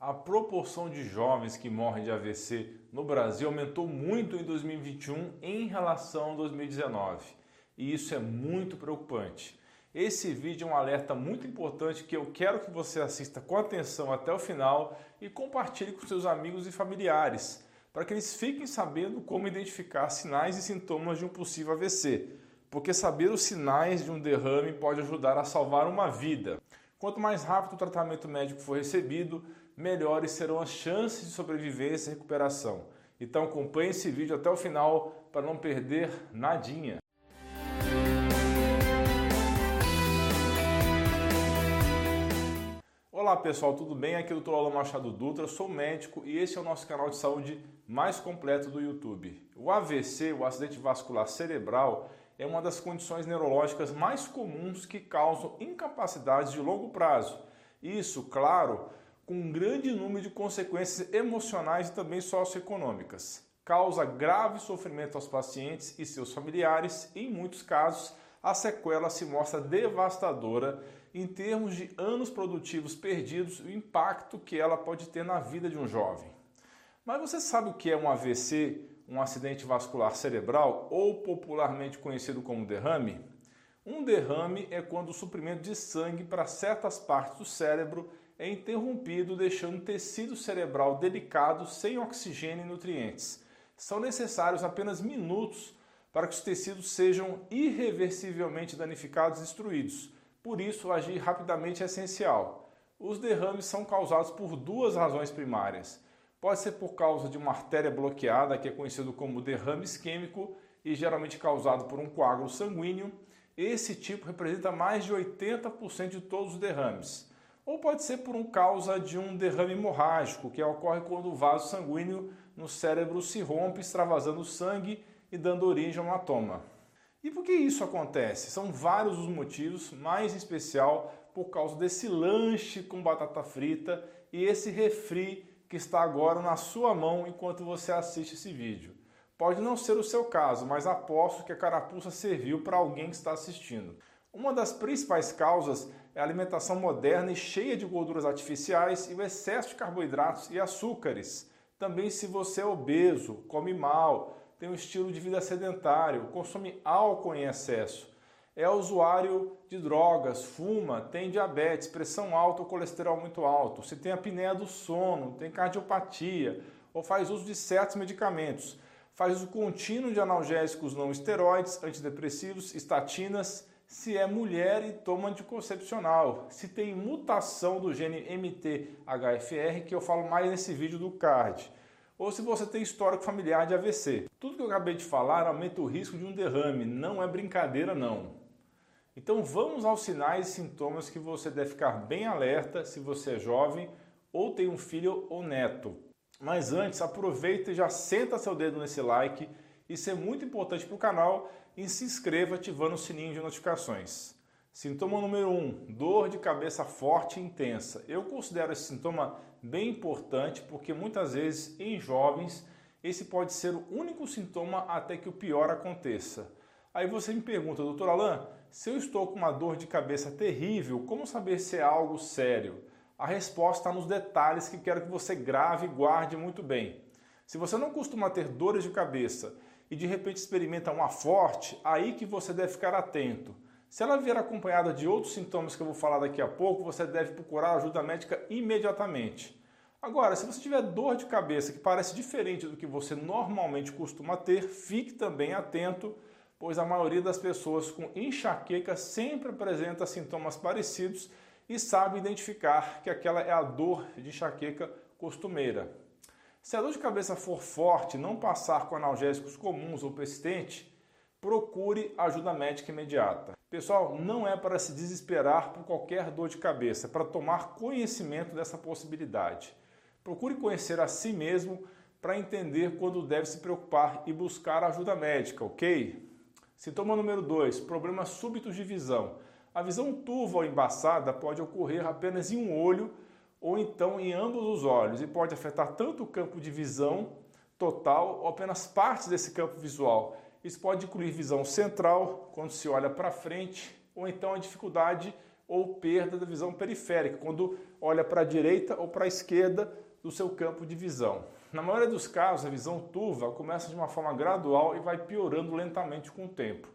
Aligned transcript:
A 0.00 0.14
proporção 0.14 0.88
de 0.88 1.02
jovens 1.02 1.56
que 1.56 1.68
morrem 1.68 2.04
de 2.04 2.10
AVC 2.12 2.72
no 2.92 3.02
Brasil 3.02 3.48
aumentou 3.48 3.84
muito 3.84 4.36
em 4.36 4.44
2021 4.44 5.32
em 5.42 5.66
relação 5.66 6.34
a 6.34 6.36
2019. 6.36 7.26
E 7.76 7.92
isso 7.92 8.14
é 8.14 8.18
muito 8.20 8.76
preocupante. 8.76 9.58
Esse 9.92 10.32
vídeo 10.32 10.68
é 10.68 10.70
um 10.70 10.76
alerta 10.76 11.16
muito 11.16 11.48
importante 11.48 12.04
que 12.04 12.16
eu 12.16 12.26
quero 12.26 12.60
que 12.60 12.70
você 12.70 13.00
assista 13.00 13.40
com 13.40 13.56
atenção 13.56 14.12
até 14.12 14.32
o 14.32 14.38
final 14.38 14.96
e 15.20 15.28
compartilhe 15.28 15.90
com 15.90 16.06
seus 16.06 16.24
amigos 16.24 16.64
e 16.68 16.70
familiares, 16.70 17.64
para 17.92 18.04
que 18.04 18.14
eles 18.14 18.36
fiquem 18.36 18.68
sabendo 18.68 19.20
como 19.20 19.48
identificar 19.48 20.10
sinais 20.10 20.56
e 20.56 20.62
sintomas 20.62 21.18
de 21.18 21.24
um 21.24 21.28
possível 21.28 21.72
AVC, 21.72 22.36
porque 22.70 22.94
saber 22.94 23.32
os 23.32 23.42
sinais 23.42 24.04
de 24.04 24.12
um 24.12 24.20
derrame 24.20 24.74
pode 24.74 25.00
ajudar 25.00 25.36
a 25.36 25.42
salvar 25.42 25.88
uma 25.88 26.08
vida. 26.08 26.62
Quanto 27.00 27.18
mais 27.18 27.42
rápido 27.42 27.74
o 27.74 27.78
tratamento 27.78 28.28
médico 28.28 28.60
for 28.60 28.76
recebido, 28.76 29.44
melhores 29.78 30.32
serão 30.32 30.58
as 30.58 30.70
chances 30.70 31.28
de 31.28 31.30
sobrevivência 31.30 32.10
e 32.10 32.14
recuperação. 32.14 32.86
Então 33.20 33.44
acompanhe 33.44 33.90
esse 33.90 34.10
vídeo 34.10 34.34
até 34.34 34.50
o 34.50 34.56
final 34.56 35.28
para 35.30 35.40
não 35.40 35.56
perder 35.56 36.10
nadinha. 36.32 36.98
Olá 43.12 43.36
pessoal, 43.36 43.74
tudo 43.74 43.94
bem? 43.94 44.16
Aqui 44.16 44.32
é 44.32 44.36
o 44.36 44.40
Dr. 44.40 44.50
Alan 44.50 44.70
Machado 44.70 45.12
Dutra, 45.12 45.46
sou 45.46 45.68
médico 45.68 46.22
e 46.24 46.36
esse 46.38 46.58
é 46.58 46.60
o 46.60 46.64
nosso 46.64 46.84
canal 46.84 47.08
de 47.08 47.16
saúde 47.16 47.64
mais 47.86 48.18
completo 48.18 48.70
do 48.70 48.80
YouTube. 48.80 49.40
O 49.54 49.70
AVC, 49.70 50.32
o 50.32 50.44
acidente 50.44 50.76
vascular 50.78 51.28
cerebral, 51.28 52.10
é 52.36 52.44
uma 52.44 52.60
das 52.60 52.80
condições 52.80 53.26
neurológicas 53.26 53.92
mais 53.92 54.26
comuns 54.26 54.84
que 54.86 54.98
causam 54.98 55.54
incapacidades 55.60 56.52
de 56.52 56.58
longo 56.58 56.88
prazo. 56.88 57.38
Isso, 57.80 58.24
claro, 58.24 58.88
com 59.28 59.34
um 59.34 59.52
grande 59.52 59.92
número 59.92 60.22
de 60.22 60.30
consequências 60.30 61.12
emocionais 61.12 61.90
e 61.90 61.92
também 61.92 62.18
socioeconômicas. 62.18 63.46
Causa 63.62 64.02
grave 64.02 64.58
sofrimento 64.58 65.16
aos 65.16 65.28
pacientes 65.28 65.94
e 65.98 66.06
seus 66.06 66.32
familiares, 66.32 67.12
e 67.14 67.26
em 67.26 67.30
muitos 67.30 67.60
casos 67.60 68.16
a 68.42 68.54
sequela 68.54 69.10
se 69.10 69.26
mostra 69.26 69.60
devastadora 69.60 70.82
em 71.12 71.26
termos 71.26 71.76
de 71.76 71.90
anos 71.98 72.30
produtivos 72.30 72.94
perdidos 72.94 73.60
e 73.60 73.64
o 73.64 73.70
impacto 73.70 74.38
que 74.38 74.58
ela 74.58 74.78
pode 74.78 75.10
ter 75.10 75.26
na 75.26 75.40
vida 75.40 75.68
de 75.68 75.76
um 75.76 75.86
jovem. 75.86 76.32
Mas 77.04 77.20
você 77.20 77.38
sabe 77.38 77.68
o 77.68 77.74
que 77.74 77.90
é 77.90 77.96
um 77.98 78.10
AVC 78.10 78.88
um 79.06 79.20
acidente 79.20 79.64
vascular 79.64 80.14
cerebral, 80.14 80.86
ou 80.90 81.22
popularmente 81.22 81.98
conhecido 81.98 82.42
como 82.42 82.66
derrame? 82.66 83.18
Um 83.84 84.04
derrame 84.04 84.68
é 84.70 84.82
quando 84.82 85.08
o 85.08 85.14
suprimento 85.14 85.62
de 85.62 85.74
sangue 85.74 86.24
para 86.24 86.46
certas 86.46 86.98
partes 86.98 87.38
do 87.38 87.44
cérebro 87.44 88.10
é 88.38 88.48
interrompido, 88.48 89.36
deixando 89.36 89.78
o 89.78 89.84
tecido 89.84 90.36
cerebral 90.36 90.98
delicado 90.98 91.66
sem 91.66 91.98
oxigênio 91.98 92.64
e 92.64 92.68
nutrientes. 92.68 93.42
São 93.76 93.98
necessários 93.98 94.62
apenas 94.62 95.00
minutos 95.00 95.74
para 96.12 96.26
que 96.26 96.34
os 96.34 96.40
tecidos 96.40 96.90
sejam 96.92 97.40
irreversivelmente 97.50 98.76
danificados 98.76 99.38
e 99.38 99.42
destruídos. 99.42 100.12
Por 100.42 100.60
isso, 100.60 100.92
agir 100.92 101.18
rapidamente 101.18 101.82
é 101.82 101.86
essencial. 101.86 102.72
Os 102.98 103.18
derrames 103.18 103.64
são 103.64 103.84
causados 103.84 104.30
por 104.30 104.56
duas 104.56 104.96
razões 104.96 105.30
primárias. 105.30 106.00
Pode 106.40 106.60
ser 106.60 106.72
por 106.72 106.94
causa 106.94 107.28
de 107.28 107.36
uma 107.36 107.50
artéria 107.50 107.90
bloqueada, 107.90 108.56
que 108.56 108.68
é 108.68 108.72
conhecido 108.72 109.12
como 109.12 109.42
derrame 109.42 109.84
isquêmico 109.84 110.56
e 110.84 110.94
geralmente 110.94 111.38
causado 111.38 111.84
por 111.84 111.98
um 111.98 112.08
coágulo 112.08 112.48
sanguíneo. 112.48 113.12
Esse 113.56 113.96
tipo 113.96 114.26
representa 114.26 114.70
mais 114.70 115.04
de 115.04 115.12
80% 115.12 116.08
de 116.08 116.20
todos 116.20 116.54
os 116.54 116.60
derrames. 116.60 117.27
Ou 117.68 117.78
pode 117.78 118.02
ser 118.02 118.16
por 118.24 118.34
um 118.34 118.44
causa 118.44 118.98
de 118.98 119.18
um 119.18 119.36
derrame 119.36 119.74
hemorrágico, 119.74 120.50
que 120.50 120.62
ocorre 120.62 121.02
quando 121.02 121.28
o 121.28 121.34
vaso 121.34 121.68
sanguíneo 121.68 122.32
no 122.56 122.66
cérebro 122.66 123.20
se 123.20 123.42
rompe, 123.42 123.82
extravasando 123.82 124.42
sangue 124.42 125.04
e 125.30 125.36
dando 125.36 125.66
origem 125.66 126.00
a 126.00 126.02
um 126.02 126.08
hematoma. 126.08 126.62
E 127.22 127.30
por 127.30 127.44
que 127.44 127.52
isso 127.52 127.84
acontece? 127.84 128.50
São 128.50 128.72
vários 128.72 129.18
os 129.18 129.28
motivos, 129.28 129.92
mais 129.92 130.32
em 130.32 130.38
especial 130.38 131.12
por 131.34 131.50
causa 131.50 131.76
desse 131.76 132.08
lanche 132.08 132.82
com 132.82 133.02
batata 133.02 133.42
frita 133.42 134.02
e 134.32 134.44
esse 134.44 134.70
refri 134.70 135.46
que 135.68 135.76
está 135.76 136.00
agora 136.00 136.40
na 136.40 136.56
sua 136.56 136.94
mão 136.94 137.26
enquanto 137.26 137.66
você 137.66 137.92
assiste 137.92 138.32
esse 138.32 138.50
vídeo. 138.50 138.96
Pode 139.36 139.60
não 139.60 139.76
ser 139.76 139.92
o 139.92 140.02
seu 140.02 140.24
caso, 140.24 140.64
mas 140.64 140.86
aposto 140.86 141.44
que 141.44 141.52
a 141.52 141.56
carapuça 141.56 142.10
serviu 142.10 142.62
para 142.62 142.78
alguém 142.78 143.10
que 143.10 143.16
está 143.16 143.32
assistindo. 143.32 143.94
Uma 144.32 144.54
das 144.54 144.72
principais 144.72 145.32
causas 145.32 145.90
é 146.18 146.20
a 146.20 146.24
alimentação 146.24 146.74
moderna 146.74 147.30
e 147.30 147.36
cheia 147.36 147.76
de 147.76 147.86
gorduras 147.86 148.24
artificiais 148.24 149.08
e 149.08 149.14
o 149.14 149.22
excesso 149.22 149.68
de 149.68 149.74
carboidratos 149.76 150.50
e 150.50 150.58
açúcares. 150.58 151.48
Também 151.78 152.10
se 152.10 152.26
você 152.26 152.60
é 152.60 152.66
obeso, 152.66 153.34
come 153.46 153.72
mal, 153.72 154.36
tem 154.58 154.68
um 154.68 154.74
estilo 154.74 155.12
de 155.12 155.20
vida 155.20 155.40
sedentário, 155.40 156.26
consome 156.32 156.80
álcool 156.84 157.36
em 157.36 157.44
excesso, 157.44 158.12
é 158.56 158.68
usuário 158.68 159.56
de 159.68 159.78
drogas, 159.78 160.42
fuma, 160.42 161.02
tem 161.02 161.30
diabetes, 161.30 161.86
pressão 161.86 162.36
alta 162.36 162.62
ou 162.62 162.68
colesterol 162.68 163.20
muito 163.20 163.44
alto, 163.44 163.86
se 163.86 163.94
tem 163.94 164.10
apneia 164.10 164.52
do 164.52 164.66
sono, 164.66 165.36
tem 165.38 165.52
cardiopatia 165.52 166.60
ou 166.92 167.00
faz 167.00 167.30
uso 167.30 167.44
de 167.44 167.54
certos 167.54 167.94
medicamentos, 167.94 168.76
faz 169.14 169.36
uso 169.36 169.46
contínuo 169.46 170.12
de 170.12 170.18
analgésicos 170.18 170.96
não 170.96 171.12
esteroides, 171.12 171.80
antidepressivos, 171.80 172.74
estatinas, 172.74 173.68
se 173.88 174.18
é 174.18 174.26
mulher 174.26 174.84
e 174.84 174.92
toma 174.92 175.30
anticoncepcional, 175.30 176.46
se 176.50 176.68
tem 176.68 176.94
mutação 176.94 177.80
do 177.80 177.94
gene 177.94 178.20
MTHFR, 178.36 179.86
que 179.86 179.94
eu 179.94 180.00
falo 180.00 180.28
mais 180.28 180.50
nesse 180.50 180.74
vídeo 180.74 180.98
do 180.98 181.10
card, 181.10 181.72
ou 182.18 182.30
se 182.30 182.42
você 182.42 182.66
tem 182.66 182.82
histórico 182.82 183.24
familiar 183.24 183.66
de 183.66 183.72
AVC. 183.72 184.26
Tudo 184.38 184.56
que 184.56 184.62
eu 184.62 184.66
acabei 184.66 184.94
de 184.94 185.04
falar 185.04 185.46
aumenta 185.46 185.80
o 185.80 185.86
risco 185.86 186.18
de 186.18 186.24
um 186.24 186.32
derrame, 186.32 186.84
não 186.84 187.22
é 187.22 187.26
brincadeira 187.26 187.94
não. 187.94 188.34
Então 189.16 189.42
vamos 189.42 189.86
aos 189.86 190.02
sinais 190.02 190.48
e 190.48 190.52
sintomas 190.52 191.08
que 191.08 191.18
você 191.18 191.50
deve 191.50 191.70
ficar 191.70 191.92
bem 191.92 192.26
alerta 192.26 192.84
se 192.84 193.00
você 193.00 193.36
é 193.36 193.38
jovem 193.38 193.88
ou 194.30 194.54
tem 194.54 194.68
um 194.68 194.76
filho 194.76 195.26
ou 195.30 195.42
neto. 195.42 195.96
Mas 196.38 196.74
antes, 196.74 197.00
aproveita 197.00 197.70
e 197.70 197.74
já 197.74 197.88
senta 197.88 198.38
seu 198.38 198.54
dedo 198.54 198.78
nesse 198.78 199.00
like. 199.00 199.48
Isso 199.88 200.10
é 200.10 200.14
muito 200.14 200.44
importante 200.44 200.84
para 200.84 200.94
o 200.94 200.98
canal 200.98 201.50
e 201.74 201.88
se 201.88 202.04
inscreva 202.04 202.56
ativando 202.56 202.94
o 202.94 202.98
sininho 202.98 203.32
de 203.32 203.40
notificações. 203.40 204.34
Sintoma 204.70 205.18
número 205.18 205.48
1, 205.48 205.58
um, 205.58 205.86
dor 205.88 206.28
de 206.28 206.38
cabeça 206.38 206.84
forte 206.84 207.40
e 207.40 207.42
intensa. 207.42 208.04
Eu 208.06 208.24
considero 208.24 208.70
esse 208.70 208.82
sintoma 208.82 209.40
bem 209.62 209.88
importante 209.88 210.60
porque 210.60 210.92
muitas 210.92 211.32
vezes 211.32 211.74
em 211.80 211.98
jovens 211.98 212.66
esse 213.02 213.24
pode 213.24 213.52
ser 213.54 213.74
o 213.74 213.84
único 213.90 214.26
sintoma 214.26 214.80
até 214.88 215.16
que 215.16 215.28
o 215.28 215.32
pior 215.32 215.70
aconteça. 215.70 216.52
Aí 216.92 217.06
você 217.06 217.32
me 217.32 217.40
pergunta, 217.40 217.82
doutor 217.82 218.10
Alain, 218.10 218.40
se 218.70 218.90
eu 218.90 218.96
estou 218.98 219.26
com 219.26 219.36
uma 219.36 219.50
dor 219.50 219.76
de 219.76 219.86
cabeça 219.86 220.30
terrível, 220.30 221.00
como 221.06 221.26
saber 221.26 221.58
se 221.58 221.78
é 221.78 221.82
algo 221.82 222.18
sério? 222.18 222.84
A 223.16 223.26
resposta 223.26 223.88
está 223.88 223.92
nos 223.92 224.06
detalhes 224.06 224.68
que 224.68 224.78
quero 224.78 225.00
que 225.00 225.10
você 225.10 225.34
grave 225.34 225.86
e 225.86 225.88
guarde 225.88 226.36
muito 226.36 226.62
bem. 226.62 227.02
Se 227.46 227.56
você 227.56 227.78
não 227.78 227.90
costuma 227.90 228.28
ter 228.28 228.48
dores 228.48 228.84
de 228.84 228.90
cabeça 228.90 229.56
e 229.90 229.96
de 229.96 230.06
repente 230.06 230.36
experimenta 230.36 230.92
uma 230.92 231.08
forte, 231.08 231.80
aí 231.84 232.14
que 232.14 232.26
você 232.26 232.52
deve 232.52 232.72
ficar 232.72 232.94
atento. 232.94 233.54
Se 233.88 234.02
ela 234.02 234.16
vier 234.16 234.36
acompanhada 234.36 234.92
de 234.92 235.08
outros 235.08 235.34
sintomas 235.34 235.74
que 235.74 235.82
eu 235.82 235.86
vou 235.86 235.94
falar 235.94 236.18
daqui 236.18 236.42
a 236.42 236.48
pouco, 236.48 236.84
você 236.84 237.06
deve 237.06 237.32
procurar 237.32 237.76
ajuda 237.76 238.02
médica 238.02 238.44
imediatamente. 238.50 239.58
Agora, 240.00 240.36
se 240.36 240.46
você 240.46 240.60
tiver 240.60 240.82
dor 240.82 241.16
de 241.16 241.26
cabeça 241.26 241.72
que 241.72 241.78
parece 241.78 242.14
diferente 242.14 242.66
do 242.66 242.76
que 242.76 242.86
você 242.86 243.14
normalmente 243.14 243.90
costuma 243.90 244.36
ter, 244.36 244.62
fique 244.62 245.12
também 245.12 245.54
atento 245.54 246.14
pois 246.58 246.78
a 246.78 246.84
maioria 246.84 247.22
das 247.22 247.38
pessoas 247.38 247.90
com 247.90 248.10
enxaqueca 248.14 248.96
sempre 248.96 249.50
apresenta 249.50 250.04
sintomas 250.06 250.56
parecidos 250.56 251.30
e 251.68 251.78
sabe 251.78 252.18
identificar 252.18 253.00
que 253.02 253.10
aquela 253.10 253.40
é 253.40 253.52
a 253.52 253.62
dor 253.62 254.04
de 254.16 254.28
enxaqueca 254.28 254.90
costumeira. 255.16 255.90
Se 256.68 256.76
a 256.76 256.82
dor 256.82 256.92
de 256.92 256.98
cabeça 256.98 257.34
for 257.34 257.62
forte 257.62 258.18
não 258.18 258.36
passar 258.36 258.90
com 258.90 258.96
analgésicos 258.96 259.56
comuns 259.56 260.02
ou 260.02 260.12
persistente, 260.12 260.94
procure 261.40 262.14
ajuda 262.18 262.52
médica 262.52 262.92
imediata. 262.92 263.54
Pessoal, 263.70 264.18
não 264.18 264.46
é 264.46 264.54
para 264.54 264.78
se 264.78 264.92
desesperar 264.92 265.72
por 265.72 265.84
qualquer 265.84 266.30
dor 266.30 266.50
de 266.50 266.58
cabeça, 266.58 267.06
é 267.06 267.10
para 267.10 267.24
tomar 267.24 267.74
conhecimento 267.76 268.54
dessa 268.54 268.76
possibilidade. 268.76 269.74
Procure 270.22 270.56
conhecer 270.56 271.00
a 271.00 271.08
si 271.08 271.32
mesmo 271.32 271.84
para 272.20 272.38
entender 272.38 272.98
quando 272.98 273.26
deve 273.26 273.46
se 273.46 273.60
preocupar 273.60 274.22
e 274.26 274.32
buscar 274.34 274.84
ajuda 274.84 275.16
médica, 275.16 275.64
ok? 275.64 276.22
Sintoma 276.76 277.16
número 277.16 277.40
2, 277.40 277.80
problemas 277.80 278.28
súbitos 278.28 278.76
de 278.76 278.84
visão. 278.84 279.38
A 279.74 279.80
visão 279.80 280.12
turva 280.12 280.58
ou 280.58 280.64
embaçada 280.66 281.32
pode 281.32 281.62
ocorrer 281.62 282.06
apenas 282.06 282.52
em 282.52 282.58
um 282.58 282.78
olho 282.78 283.10
ou 283.60 283.78
então 283.78 284.20
em 284.20 284.32
ambos 284.32 284.64
os 284.64 284.84
olhos 284.84 285.20
e 285.20 285.26
pode 285.26 285.54
afetar 285.54 285.92
tanto 285.94 286.22
o 286.22 286.26
campo 286.26 286.60
de 286.60 286.70
visão 286.70 287.30
total 287.78 288.40
ou 288.42 288.48
apenas 288.48 288.86
partes 288.86 289.28
desse 289.28 289.52
campo 289.52 289.78
visual. 289.78 290.36
Isso 290.62 290.80
pode 290.80 291.06
incluir 291.06 291.30
visão 291.30 291.64
central, 291.64 292.50
quando 292.52 292.70
se 292.70 292.88
olha 292.88 293.08
para 293.08 293.30
frente, 293.30 293.96
ou 294.14 294.26
então 294.26 294.54
a 294.54 294.58
dificuldade 294.58 295.34
ou 295.68 295.94
perda 295.94 296.36
da 296.36 296.46
visão 296.46 296.72
periférica, 296.72 297.36
quando 297.36 297.78
olha 298.00 298.24
para 298.24 298.40
a 298.40 298.44
direita 298.44 298.98
ou 298.98 299.06
para 299.06 299.24
a 299.24 299.28
esquerda 299.28 299.92
do 300.22 300.30
seu 300.30 300.50
campo 300.50 300.84
de 300.84 300.94
visão. 300.94 301.44
Na 301.72 301.82
maioria 301.82 302.08
dos 302.08 302.26
casos, 302.26 302.66
a 302.66 302.70
visão 302.70 302.98
turva 302.98 303.52
começa 303.52 303.88
de 303.88 303.94
uma 303.94 304.08
forma 304.08 304.32
gradual 304.32 304.96
e 304.96 305.00
vai 305.00 305.18
piorando 305.18 305.74
lentamente 305.74 306.32
com 306.32 306.46
o 306.46 306.48
tempo. 306.48 306.88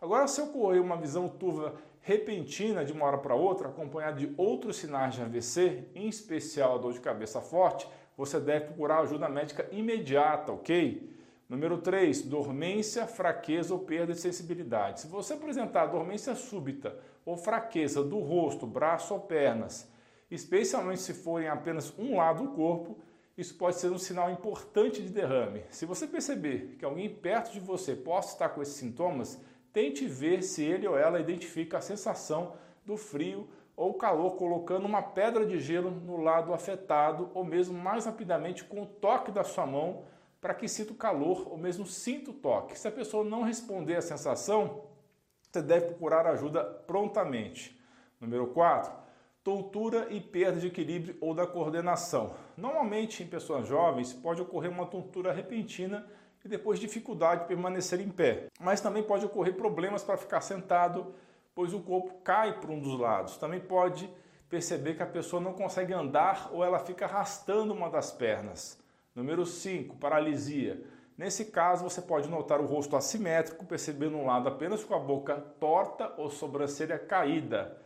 Agora, 0.00 0.26
se 0.26 0.40
ocorrer 0.40 0.82
uma 0.82 0.96
visão 0.96 1.28
turva 1.28 1.74
repentina 2.04 2.84
de 2.84 2.92
uma 2.92 3.06
hora 3.06 3.16
para 3.16 3.34
outra, 3.34 3.68
acompanhada 3.68 4.18
de 4.18 4.34
outros 4.36 4.76
sinais 4.76 5.14
de 5.14 5.22
AVC, 5.22 5.84
em 5.94 6.06
especial 6.06 6.74
a 6.74 6.78
dor 6.78 6.92
de 6.92 7.00
cabeça 7.00 7.40
forte, 7.40 7.88
você 8.14 8.38
deve 8.38 8.66
procurar 8.66 9.00
ajuda 9.00 9.26
médica 9.26 9.66
imediata, 9.72 10.52
ok? 10.52 11.10
Número 11.48 11.78
3, 11.78 12.22
dormência, 12.22 13.06
fraqueza 13.06 13.72
ou 13.72 13.80
perda 13.80 14.12
de 14.12 14.20
sensibilidade. 14.20 15.00
Se 15.00 15.06
você 15.06 15.32
apresentar 15.32 15.86
dormência 15.86 16.34
súbita 16.34 16.94
ou 17.24 17.38
fraqueza 17.38 18.04
do 18.04 18.18
rosto, 18.18 18.66
braço 18.66 19.14
ou 19.14 19.20
pernas, 19.20 19.90
especialmente 20.30 21.00
se 21.00 21.14
forem 21.14 21.48
apenas 21.48 21.98
um 21.98 22.16
lado 22.16 22.44
do 22.44 22.50
corpo, 22.50 22.98
isso 23.36 23.56
pode 23.56 23.76
ser 23.76 23.90
um 23.90 23.98
sinal 23.98 24.30
importante 24.30 25.02
de 25.02 25.08
derrame. 25.08 25.62
Se 25.70 25.86
você 25.86 26.06
perceber 26.06 26.76
que 26.78 26.84
alguém 26.84 27.08
perto 27.08 27.50
de 27.50 27.60
você 27.60 27.96
possa 27.96 28.34
estar 28.34 28.50
com 28.50 28.60
esses 28.60 28.74
sintomas, 28.74 29.40
tente 29.74 30.06
ver 30.06 30.42
se 30.42 30.64
ele 30.64 30.86
ou 30.86 30.96
ela 30.96 31.20
identifica 31.20 31.78
a 31.78 31.82
sensação 31.82 32.54
do 32.86 32.96
frio 32.96 33.48
ou 33.76 33.92
calor 33.94 34.36
colocando 34.36 34.86
uma 34.86 35.02
pedra 35.02 35.44
de 35.44 35.58
gelo 35.58 35.90
no 35.90 36.16
lado 36.16 36.54
afetado 36.54 37.28
ou 37.34 37.44
mesmo 37.44 37.76
mais 37.76 38.06
rapidamente 38.06 38.64
com 38.64 38.82
o 38.82 38.86
toque 38.86 39.32
da 39.32 39.42
sua 39.42 39.66
mão 39.66 40.04
para 40.40 40.54
que 40.54 40.68
sinta 40.68 40.92
o 40.92 40.96
calor 40.96 41.50
ou 41.50 41.58
mesmo 41.58 41.84
sinta 41.84 42.30
o 42.30 42.34
toque. 42.34 42.78
Se 42.78 42.86
a 42.86 42.92
pessoa 42.92 43.24
não 43.24 43.42
responder 43.42 43.96
à 43.96 44.00
sensação, 44.00 44.84
você 45.50 45.60
deve 45.60 45.86
procurar 45.86 46.24
ajuda 46.26 46.62
prontamente. 46.62 47.76
Número 48.20 48.46
4, 48.48 48.92
tontura 49.42 50.06
e 50.10 50.20
perda 50.20 50.60
de 50.60 50.68
equilíbrio 50.68 51.16
ou 51.20 51.34
da 51.34 51.46
coordenação. 51.46 52.34
Normalmente 52.56 53.24
em 53.24 53.26
pessoas 53.26 53.66
jovens 53.66 54.12
pode 54.12 54.40
ocorrer 54.40 54.70
uma 54.70 54.86
tontura 54.86 55.32
repentina 55.32 56.06
e 56.44 56.48
depois 56.48 56.78
dificuldade 56.78 57.42
de 57.42 57.48
permanecer 57.48 58.00
em 58.00 58.10
pé. 58.10 58.48
Mas 58.60 58.80
também 58.80 59.02
pode 59.02 59.24
ocorrer 59.24 59.54
problemas 59.54 60.02
para 60.02 60.16
ficar 60.16 60.40
sentado, 60.42 61.14
pois 61.54 61.72
o 61.72 61.80
corpo 61.80 62.20
cai 62.22 62.60
para 62.60 62.70
um 62.70 62.78
dos 62.78 62.98
lados. 62.98 63.38
Também 63.38 63.60
pode 63.60 64.10
perceber 64.50 64.94
que 64.94 65.02
a 65.02 65.06
pessoa 65.06 65.40
não 65.40 65.54
consegue 65.54 65.94
andar 65.94 66.50
ou 66.52 66.62
ela 66.62 66.78
fica 66.78 67.06
arrastando 67.06 67.72
uma 67.72 67.88
das 67.88 68.12
pernas. 68.12 68.78
Número 69.14 69.46
5, 69.46 69.96
paralisia. 69.96 70.84
Nesse 71.16 71.46
caso, 71.46 71.84
você 71.84 72.02
pode 72.02 72.28
notar 72.28 72.60
o 72.60 72.66
rosto 72.66 72.96
assimétrico, 72.96 73.64
percebendo 73.64 74.16
um 74.16 74.26
lado 74.26 74.48
apenas 74.48 74.84
com 74.84 74.94
a 74.94 74.98
boca 74.98 75.36
torta 75.60 76.12
ou 76.18 76.28
sobrancelha 76.28 76.98
caída. 76.98 77.78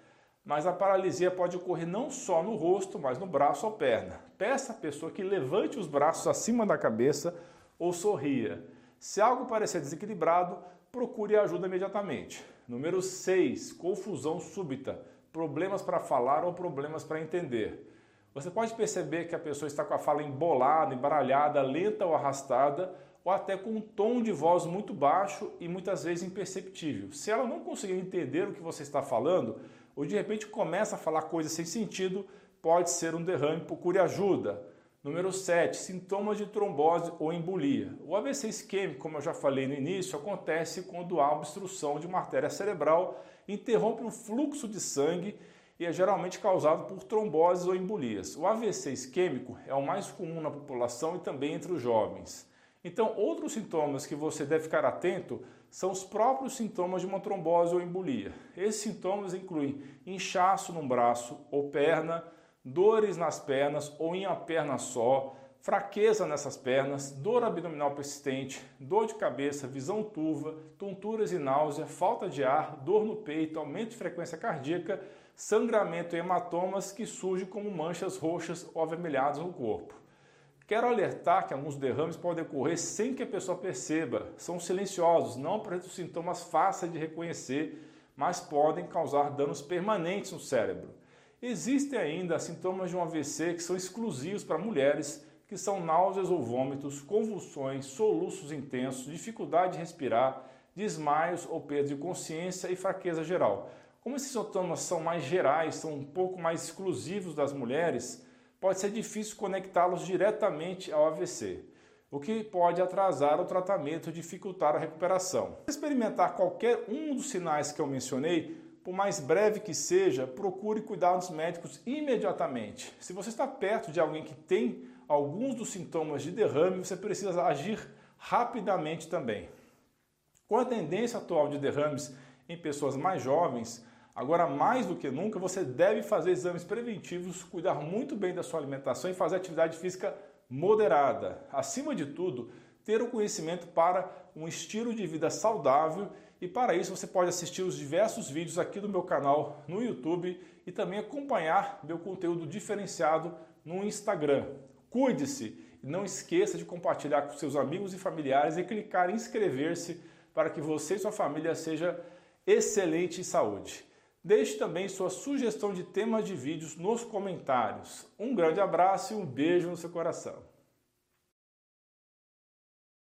Mas 0.43 0.67
a 0.67 0.73
paralisia 0.73 1.31
pode 1.31 1.55
ocorrer 1.55 1.87
não 1.87 2.11
só 2.11 2.43
no 2.43 2.57
rosto, 2.57 2.99
mas 2.99 3.19
no 3.19 3.27
braço 3.27 3.67
ou 3.67 3.73
perna. 3.73 4.19
Peça 4.39 4.73
à 4.73 4.75
pessoa 4.75 5.13
que 5.13 5.23
levante 5.23 5.79
os 5.79 5.87
braços 5.87 6.27
acima 6.27 6.65
da 6.65 6.79
cabeça 6.79 7.39
ou 7.79 7.93
sorria. 7.93 8.65
Se 8.99 9.21
algo 9.21 9.47
parecer 9.47 9.81
desequilibrado, 9.81 10.59
procure 10.91 11.37
ajuda 11.37 11.67
imediatamente. 11.67 12.45
Número 12.67 13.01
6, 13.01 13.73
confusão 13.73 14.41
súbita, 14.41 15.01
problemas 15.33 15.81
para 15.81 16.01
falar 16.01 16.45
ou 16.45 16.53
problemas 16.53 17.05
para 17.05 17.21
entender. 17.21 17.89
Você 18.35 18.51
pode 18.51 18.75
perceber 18.75 19.27
que 19.27 19.35
a 19.35 19.39
pessoa 19.39 19.67
está 19.67 19.85
com 19.85 19.95
a 19.95 19.99
fala 19.99 20.23
embolada, 20.23 20.95
embaralhada, 20.95 21.63
lenta 21.63 22.05
ou 22.05 22.15
arrastada, 22.15 22.95
ou 23.25 23.33
até 23.33 23.57
com 23.57 23.71
um 23.71 23.81
tom 23.81 24.23
de 24.23 24.33
voz 24.33 24.65
muito 24.65 24.95
baixo 24.95 25.51
e 25.61 25.69
muitas 25.69 26.05
vezes 26.05 26.25
imperceptível. 26.25 27.13
Se 27.13 27.31
ela 27.31 27.47
não 27.47 27.61
conseguir 27.61 27.95
entender 27.95 28.49
o 28.49 28.53
que 28.53 28.61
você 28.61 28.83
está 28.83 29.03
falando, 29.03 29.61
ou 29.95 30.07
de 30.07 30.15
repente 30.15 30.47
começa 30.47 30.95
a 30.95 30.99
falar 30.99 31.23
coisas 31.23 31.53
sem 31.53 31.65
sentido, 31.65 32.27
pode 32.63 32.91
ser 32.91 33.15
um 33.15 33.23
derrame, 33.23 33.65
procure 33.65 33.99
ajuda. 33.99 34.63
Número 35.03 35.33
7, 35.33 35.77
sintomas 35.77 36.37
de 36.37 36.47
trombose 36.47 37.13
ou 37.21 37.33
embolia. 37.33 37.97
O 38.05 38.17
AVC 38.17 38.49
isquêmico, 38.49 38.99
como 38.99 39.17
eu 39.17 39.21
já 39.21 39.33
falei 39.33 39.69
no 39.69 39.75
início, 39.75 40.19
acontece 40.19 40.83
quando 40.83 41.21
há 41.21 41.33
obstrução 41.33 42.01
de 42.01 42.07
uma 42.07 42.19
artéria 42.19 42.51
cerebral, 42.51 43.25
interrompe 43.47 44.03
o 44.03 44.11
fluxo 44.11 44.67
de 44.67 44.81
sangue 44.81 45.39
e 45.79 45.87
é 45.87 45.93
geralmente 45.93 46.41
causado 46.41 46.87
por 46.87 47.05
tromboses 47.05 47.65
ou 47.65 47.77
embolias. 47.77 48.37
O 48.37 48.45
AVC 48.45 48.93
isquêmico 48.93 49.57
é 49.69 49.75
o 49.75 49.87
mais 49.87 50.09
comum 50.11 50.41
na 50.41 50.51
população 50.51 51.15
e 51.15 51.21
também 51.21 51.55
entre 51.55 51.71
os 51.73 51.81
jovens. 51.81 52.51
Então, 52.83 53.15
outros 53.17 53.53
sintomas 53.53 54.05
que 54.05 54.17
você 54.17 54.45
deve 54.45 54.65
ficar 54.65 54.85
atento 54.85 55.41
são 55.71 55.93
os 55.93 56.03
próprios 56.03 56.57
sintomas 56.57 57.03
de 57.03 57.07
uma 57.07 57.21
trombose 57.21 57.73
ou 57.73 57.81
embolia. 57.81 58.33
Esses 58.57 58.81
sintomas 58.81 59.33
incluem 59.33 59.81
inchaço 60.05 60.73
no 60.73 60.83
braço 60.83 61.39
ou 61.53 61.71
perna, 61.71 62.25
dores 62.73 63.17
nas 63.17 63.39
pernas 63.39 63.95
ou 63.99 64.15
em 64.15 64.27
uma 64.27 64.37
perna 64.37 64.79
só, 64.79 65.35
fraqueza 65.61 66.27
nessas 66.27 66.57
pernas, 66.57 67.13
dor 67.13 67.45
abdominal 67.45 67.93
persistente, 67.93 68.65
dor 68.79 69.07
de 69.07 69.15
cabeça, 69.15 69.67
visão 69.67 70.03
turva, 70.03 70.55
tonturas 70.79 71.33
e 71.33 71.39
náusea, 71.39 71.87
falta 71.87 72.29
de 72.29 72.45
ar, 72.45 72.77
dor 72.85 73.05
no 73.05 73.17
peito, 73.17 73.59
aumento 73.59 73.91
de 73.91 73.97
frequência 73.97 74.39
cardíaca 74.39 75.01
sangramento 75.39 76.17
e 76.17 76.19
hematomas 76.19 76.91
que 76.91 77.07
surgem 77.07 77.47
como 77.47 77.71
manchas 77.71 78.17
roxas 78.17 78.69
ou 78.75 78.83
avermelhadas 78.83 79.39
no 79.39 79.53
corpo. 79.53 79.95
Quero 80.67 80.89
alertar 80.89 81.47
que 81.47 81.55
alguns 81.55 81.77
derrames 81.77 82.17
podem 82.17 82.43
ocorrer 82.43 82.77
sem 82.77 83.15
que 83.15 83.23
a 83.23 83.27
pessoa 83.27 83.57
perceba. 83.57 84.33
São 84.37 84.59
silenciosos, 84.59 85.37
não 85.37 85.55
apresentam 85.55 85.91
sintomas 85.91 86.43
fáceis 86.43 86.91
de 86.91 86.99
reconhecer, 86.99 87.89
mas 88.17 88.41
podem 88.41 88.89
causar 88.89 89.31
danos 89.31 89.63
permanentes 89.63 90.33
no 90.33 90.41
cérebro. 90.41 90.91
Existem 91.41 91.99
ainda 91.99 92.39
sintomas 92.41 92.91
de 92.91 92.97
um 92.97 93.03
AVC 93.03 93.55
que 93.55 93.63
são 93.63 93.77
exclusivos 93.77 94.43
para 94.43 94.59
mulheres, 94.59 95.25
que 95.47 95.57
são 95.57 95.81
náuseas 95.81 96.31
ou 96.31 96.43
vômitos, 96.43 97.01
convulsões, 97.01 97.87
soluços 97.87 98.51
intensos, 98.51 99.07
dificuldade 99.07 99.75
de 99.75 99.79
respirar, 99.79 100.45
desmaios 100.75 101.47
ou 101.49 101.61
perda 101.61 101.89
de 101.89 101.97
consciência 101.97 102.71
e 102.71 102.77
fraqueza 102.77 103.23
geral. 103.23 103.71
Como 104.01 104.17
esses 104.17 104.33
sintomas 104.33 104.81
são 104.81 105.01
mais 105.01 105.23
gerais, 105.23 105.77
são 105.77 105.95
um 105.95 106.05
pouco 106.05 106.41
mais 106.41 106.65
exclusivos 106.65 107.37
das 107.37 107.53
mulheres, 107.53 108.25
pode 108.61 108.81
ser 108.81 108.91
difícil 108.91 109.37
conectá-los 109.37 110.05
diretamente 110.05 110.91
ao 110.91 111.07
AVC, 111.07 111.65
o 112.11 112.19
que 112.19 112.43
pode 112.43 112.83
atrasar 112.83 113.41
o 113.41 113.45
tratamento 113.45 114.11
e 114.11 114.13
dificultar 114.13 114.75
a 114.75 114.79
recuperação. 114.79 115.59
Se 115.69 115.77
experimentar 115.77 116.35
qualquer 116.35 116.85
um 116.89 117.15
dos 117.15 117.31
sinais 117.31 117.71
que 117.71 117.81
eu 117.81 117.87
mencionei, 117.87 118.68
por 118.89 118.95
mais 118.95 119.21
breve 119.21 119.61
que 119.61 119.75
seja, 119.75 120.27
procure 120.27 120.81
cuidados 120.81 121.29
médicos 121.29 121.79
imediatamente. 121.85 122.91
Se 122.99 123.13
você 123.13 123.29
está 123.29 123.47
perto 123.47 123.93
de 123.93 124.01
alguém 124.01 124.25
que 124.25 124.35
tem 124.35 124.83
alguns 125.07 125.55
dos 125.55 125.69
sintomas 125.69 126.23
de 126.23 126.31
derrame, 126.31 126.79
você 126.79 126.97
precisa 126.97 127.43
agir 127.43 127.87
rapidamente 128.17 129.07
também. 129.07 129.47
Com 130.49 130.57
a 130.57 130.65
tendência 130.65 131.19
atual 131.19 131.51
de 131.51 131.59
derrames 131.59 132.15
em 132.49 132.57
pessoas 132.57 132.97
mais 132.97 133.23
jovens, 133.23 133.87
Agora, 134.15 134.49
mais 134.49 134.85
do 134.85 134.97
que 134.97 135.09
nunca, 135.11 135.39
você 135.39 135.63
deve 135.63 136.03
fazer 136.03 136.33
exames 136.33 136.65
preventivos, 136.65 137.45
cuidar 137.45 137.75
muito 137.75 138.17
bem 138.17 138.35
da 138.35 138.43
sua 138.43 138.59
alimentação 138.59 139.09
e 139.09 139.15
fazer 139.15 139.37
atividade 139.37 139.77
física 139.77 140.13
moderada. 140.51 141.47
Acima 141.53 141.95
de 141.95 142.05
tudo, 142.05 142.51
ter 142.89 143.03
o 143.03 143.09
conhecimento 143.09 143.67
para 143.67 144.11
um 144.35 144.49
estilo 144.49 144.95
de 144.95 145.07
vida 145.07 145.29
saudável 145.29 146.09
e 146.41 146.49
para 146.49 146.75
isso 146.75 146.97
você 146.97 147.07
pode 147.07 147.29
assistir 147.29 147.61
os 147.61 147.77
diversos 147.77 148.31
vídeos 148.31 148.59
aqui 148.59 148.81
do 148.81 148.89
meu 148.89 149.03
canal 149.03 149.63
no 149.69 149.83
YouTube 149.83 150.41
e 150.67 150.73
também 150.73 150.99
acompanhar 150.99 151.81
meu 151.85 151.99
conteúdo 151.99 152.47
diferenciado 152.47 153.37
no 153.63 153.85
Instagram. 153.85 154.47
Cuide-se 154.89 155.63
e 155.83 155.87
não 155.87 156.03
esqueça 156.03 156.57
de 156.57 156.65
compartilhar 156.65 157.21
com 157.21 157.37
seus 157.37 157.57
amigos 157.57 157.93
e 157.93 157.99
familiares 157.99 158.57
e 158.57 158.65
clicar 158.65 159.11
em 159.11 159.17
inscrever-se 159.17 160.01
para 160.33 160.49
que 160.49 160.63
você 160.63 160.95
e 160.95 160.99
sua 160.99 161.13
família 161.13 161.55
seja 161.55 162.03
excelente 162.47 163.21
em 163.21 163.25
saúde. 163.25 163.85
Deixe 164.25 164.57
também 164.57 164.89
sua 164.89 165.11
sugestão 165.11 165.75
de 165.75 165.83
temas 165.83 166.25
de 166.25 166.35
vídeos 166.35 166.75
nos 166.75 167.05
comentários. 167.05 168.07
Um 168.19 168.35
grande 168.35 168.63
abraço 168.63 169.13
e 169.13 169.17
um 169.19 169.27
beijo 169.27 169.69
no 169.69 169.77
seu 169.77 169.91
coração. 169.91 170.48